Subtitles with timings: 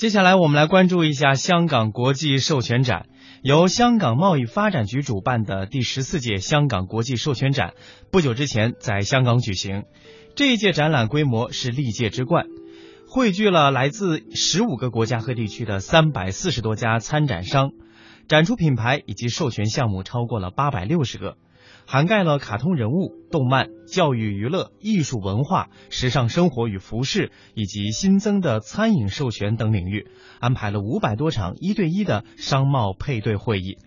[0.00, 3.04] 接下来我们来关注一下香港国际授权展，
[3.42, 7.74] 由香港贸易发展局主办的第十四届香港国际授权展，
[8.10, 9.84] 不久之前在香港举行。
[10.34, 12.46] 这一届展览规模是历届之冠，
[13.10, 17.72] 汇聚了来自十五个国家和地区的三百四十多家参展商，
[18.26, 21.36] 展出品牌以及授权项目超过了八百六十个。
[21.86, 30.06] 涵盖了卡通人物、动漫、教育娱乐、艺术文化、时尚生活与服饰，以及新增的餐饮授权等领域，
[30.38, 33.78] 安排了五百多场一对一的商贸配对会议。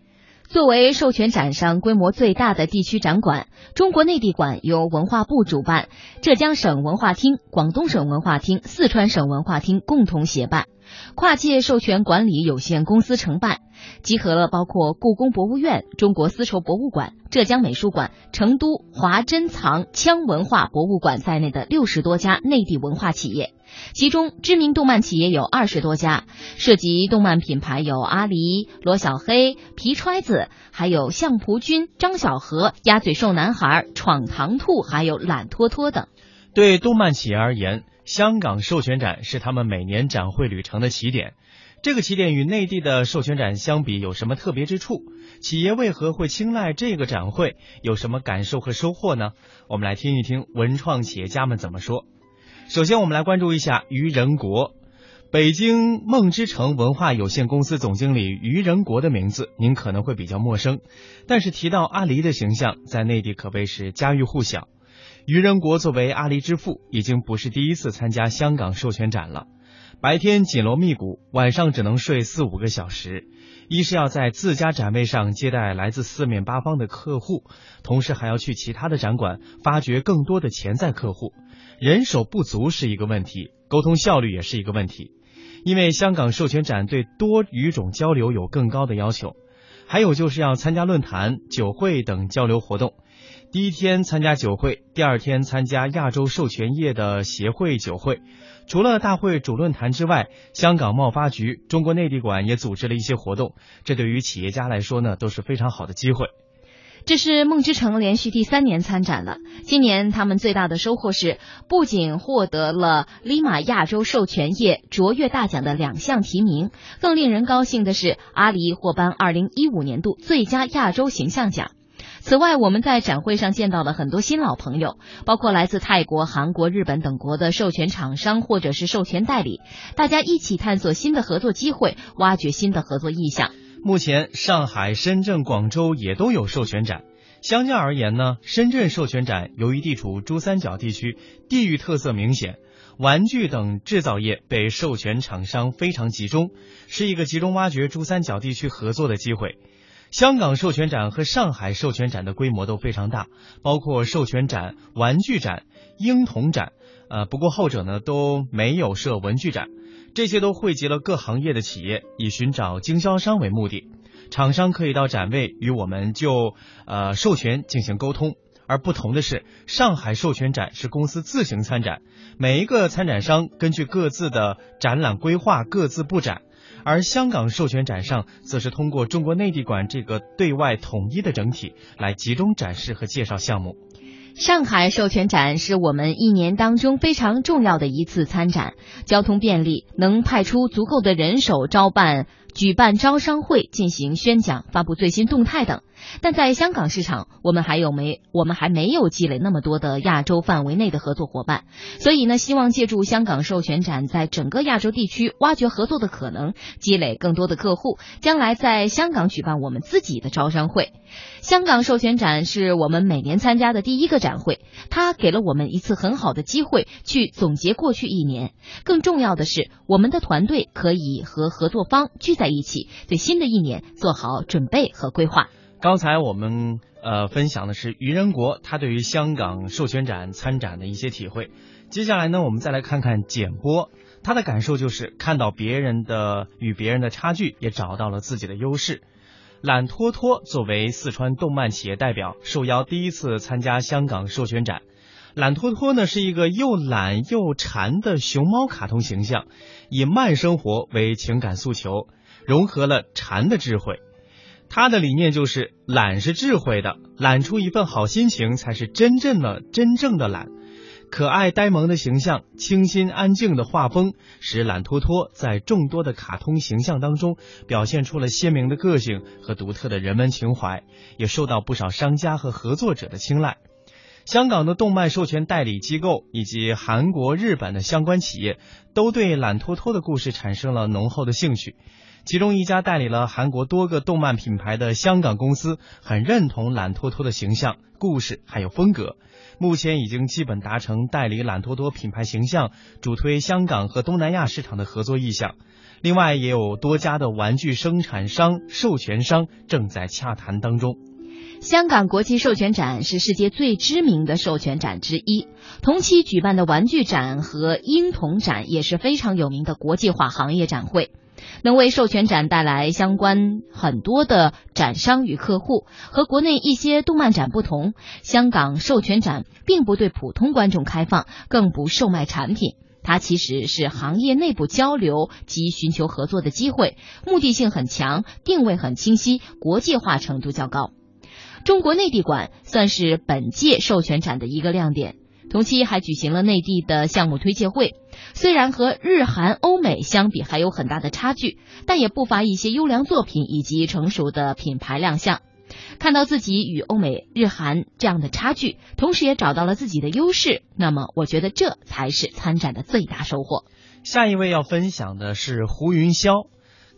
[0.49, 5.87] 作为授权展商规模最大的地区展馆，中国内地馆由文化部主办，
[6.21, 10.67] 浙江省文化厅、广东省文化厅、四川省文化厅共同协办。
[11.15, 13.59] 跨界授权管理有限公司承办，
[14.01, 23.53] 集合了包括故宫博物院、中国丝绸博物馆、浙江美术馆、成都华珍藏羌文化博物馆在内的六十多家内地文化企业，
[23.93, 26.25] 其中知名动漫企业有二十多家，
[26.57, 36.07] 涉及动漫品牌有阿狸、罗小黑、皮揣子，还有相扑君、张小河、鸭嘴兽男孩、闯堂兔，还有懒拖拖等。
[36.53, 37.83] 对动漫企业而言。
[38.05, 41.33] 香港授权展是他们每年展会旅程的起点，
[41.81, 45.03] 这个起点与内地的授权展相比有什么特别之处？
[45.41, 47.55] 企业为何会青睐这个展会？
[47.81, 49.31] 有什么感受和收获呢？
[49.69, 52.05] 我们来听一听文创企业家们怎么说。
[52.67, 54.73] 首先，我们来关注一下于仁国，
[55.31, 60.79] 北京梦之城文化有限公司总经理于仁国的名字，您可能会比较陌生，
[61.27, 64.67] 但是提到阿狸的形象，在内地可谓是家喻户晓。
[65.25, 69.47] 于仁国作为阿狸之父，已经不是第一次参加香港授权展了。
[70.01, 73.29] 白天紧锣密鼓，晚上只能睡四五个小时。
[73.69, 77.45] 一是要在自家展位上接待来自四面八方的客户，
[77.83, 81.31] 同时还要去其他的展馆发掘更多的潜在客户。
[81.79, 85.11] 人手不足是一个问题，沟通效率也是一个问题。
[85.63, 89.37] 因为香港授权展对多语种交流有更高的要求，
[89.87, 92.93] 还有就是要参加论坛、酒会等交流活动。
[93.51, 98.19] 第一天参加酒会，第二天参加亚洲授权业的协会酒会。
[98.65, 103.53] 除了大会主论坛之外，香港贸发局、中国内地馆也组织了一些活动。
[103.83, 106.27] 这对于企业家来说呢，都是非常好的机会。
[107.05, 109.37] 这是梦之城连续第三年参展了。
[109.63, 111.37] 今年他们最大的收获是，
[111.67, 116.71] 不仅获得了利马亚洲授权业卓越大奖的两项提名，
[117.01, 121.71] 更令人高兴的是，阿里获颁二零一五年度最佳亚洲形象奖。
[122.21, 129.59] 此外，我们在展会上见到了很多新老朋友，包括来自泰国、韩国、日本等国的授权厂商或者是授权代理，
[129.97, 133.51] 大家一起探索新的合作机会，挖掘新的合作意向。
[133.85, 137.03] 目前，上海、深圳、广州也都有授权展。
[137.41, 141.17] 相较而言呢，深圳授权展由于地处珠三角地区，
[141.49, 142.55] 地域特色明显，
[142.97, 146.51] 玩具等制造业被授权厂商非常集中，
[146.87, 149.57] 是一个集中挖掘珠三角地区合作的机会。
[150.13, 153.25] 香港授权展和上海授权展的规模都非常大，
[153.63, 155.63] 包括授权展、玩具展、
[155.97, 156.71] 婴童展，
[157.09, 159.69] 呃，不过后者呢都没有设文具展。
[160.13, 163.87] 这些都汇集了各行业的企业，以寻找经销商为目的。
[164.29, 166.53] 厂商可以到展位与我们就
[166.85, 168.35] 呃授权进行沟通。
[168.67, 172.01] 而不同的是，上海授权展是公司自行参展，
[172.37, 176.43] 每一个参展商根据各自的展览规划各自布展。
[176.83, 183.75] 而香港授权展上，则是通过中国内地馆这个对外统一的整体来集中展示和介绍项目。
[184.35, 188.73] 上海授权展是我们一年当中非常重要的一次参展，
[189.05, 192.27] 交通便利，能派出足够的人手招办。
[192.53, 195.81] 举办招商会、进行宣讲、发布最新动态等，
[196.21, 201.65] 但在香港市场，我们还有没我们还没有积累那么多的亚洲范围内的合作伙伴，
[201.99, 210.93] 所以呢，希望借助香港授权展，在整个亚洲地区挖掘合作的可能，积累更多的客户，将来在香港举办我们自己的招商会。
[211.41, 218.53] 香港授权展是我们每年参加的第一个展会，它给了我们一次很好的机会去总结过去一年，
[218.85, 222.53] 更重要的是，我们的团队可以和合作方聚在。
[222.53, 225.47] 一起，对新的一年做好准备和规划。
[225.83, 231.51] 刚才我们呃分享的是于仁国他对于香港授权展参展的一些体会。
[231.89, 233.91] 接下来呢，我们再来看看简波，
[234.23, 239.01] 他的感受就是看到别人的与别人的差距，也找到了自己的优势。
[239.59, 244.83] 懒拖拖作为四川动漫企业代表，受邀第一次参加香港授权展。
[245.33, 249.47] 懒拖拖呢是一个又懒又馋的熊猫卡通形象，
[249.89, 252.07] 以慢生活为情感诉求。
[252.45, 253.99] 融合了禅的智慧，
[254.75, 260.47] 他的理念就是懒是智慧的，懒出一份好心情才是真正的真正的懒。
[261.11, 267.37] 可爱呆萌的形象、清新安静的画风，使懒脱脱在众多的卡通形象当中
[267.67, 270.81] 表现出了鲜明的个性和独特的人文情怀，
[271.19, 273.57] 也受到不少商家和合作者的青睐。
[274.25, 278.57] 香港的动漫授权代理机构以及韩国、日本的相关企业
[278.95, 281.75] 都对懒脱脱的故事产生了浓厚的兴趣。
[282.25, 289.17] 其中一家代理了韩国多个动漫品牌的香港公司，很认同懒脱脱的形象、故事还有风格，
[289.59, 292.71] 目前已经基本达成代理懒脱脱品牌形象，
[293.01, 295.55] 主推香港和东南亚市场的合作意向。
[296.01, 300.95] 另外，也有多家的玩具生产商、授权商正在洽谈当中。
[301.59, 305.47] 香港国际授权展是世界最知名的授权展之一，
[305.81, 311.11] 同期举办的玩具展和婴童展也是非常有名的国际化行业展会，
[311.63, 315.85] 能为授权展带来相关很多的展商与客户。
[316.11, 330.91] 和国内一些动漫展不同，香港授权展并不对普通观众开放，更不售卖产品，它其实是行业内部交流及寻求合作的机会，目的性很强，定位很清晰，国际化程度较高。
[331.65, 335.15] 中国内地馆算是本届授权展的一个亮点，
[335.53, 337.93] 同期还举行了内地的项目推介会。
[338.33, 345.41] 虽然和日韩欧美相比还有很大的差距，但也不乏一些优良作品以及成熟的品牌亮相。
[345.99, 353.63] 看到自己与欧美日韩这样的差距，同时也找到了自己的优势，那么我觉得这才是参展的最大收获。
[354.03, 356.47] 下一位要分享的是胡云霄，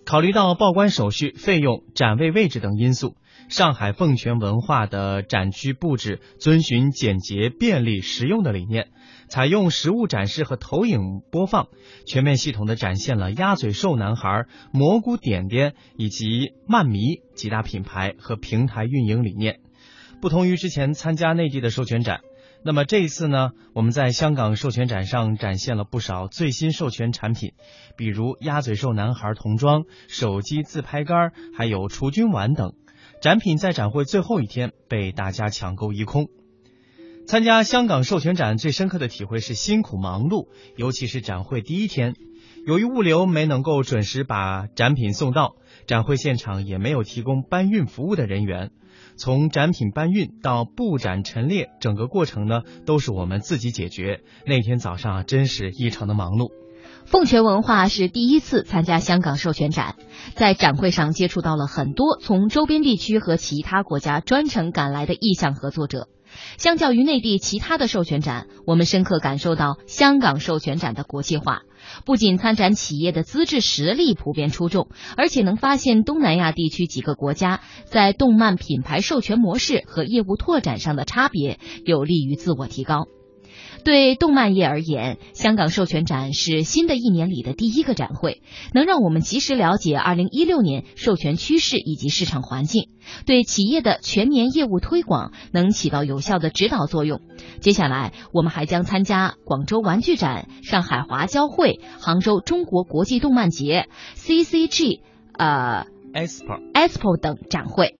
[0.06, 3.16] 考虑到报关手续、费用、展位位置等因素。
[3.50, 8.90] 上海凤泉文化的展区布置遵循简洁、便利、实用的理念，
[9.28, 11.70] 采用实物展示和投影播放，
[12.06, 19.60] 全面系统的展现了鸭嘴兽男孩、蘑菇点点以及漫迷几大品牌和平台运营理念。
[20.22, 22.22] 不同于之前参加内地的授权展，
[22.68, 27.52] 那么这一次呢，我们在香港授权展上展现了不少最新授权产品，
[27.96, 32.74] 比如鸭嘴兽男孩童装、手机自拍杆，还有除菌碗等。
[33.22, 36.26] 展品在展会最后一天被大家抢购一空。
[37.28, 42.16] 参加香港授权展最深刻的体会是辛苦忙碌，尤其是展会第一天，
[42.66, 45.56] 由于物流没能够准时把展品送到，
[45.88, 48.72] 展会现场也没有提供搬运服务的人员。
[49.18, 54.22] 从展品搬运到布展陈列，整个过程呢都是我们自己解决。
[54.46, 56.52] 那天早上，真是异常的忙碌。
[57.06, 59.96] 凤泉文化是第一次参加香港授权展，
[60.36, 66.08] 在展会上接触到了很多从周边地区和其他国家专程赶来的意向合作者。
[66.58, 71.62] 相较于内地其他的授权展，我们深刻感受到香港授权展的国际化。
[72.04, 83.06] 不仅参展企业的资质实力普遍出众，而且能发现东南亚地区几个国家在动漫品牌授权模式和业务拓展上的差别，有利于自我提高。
[83.84, 88.42] 对动漫业而言，香港授权展是新的一年里的第一个展会，
[88.74, 92.90] 能让我们及时了解2016年授权趋势以及市场环境，
[93.26, 97.22] 对企业的全年业务推广能起到有效的指导作用。
[97.60, 105.02] 接下来，我们还将参加广州玩具展、上海华交会、杭州中国国际动漫节、CCG、
[105.38, 107.94] 呃 Expo、Expo 等展会。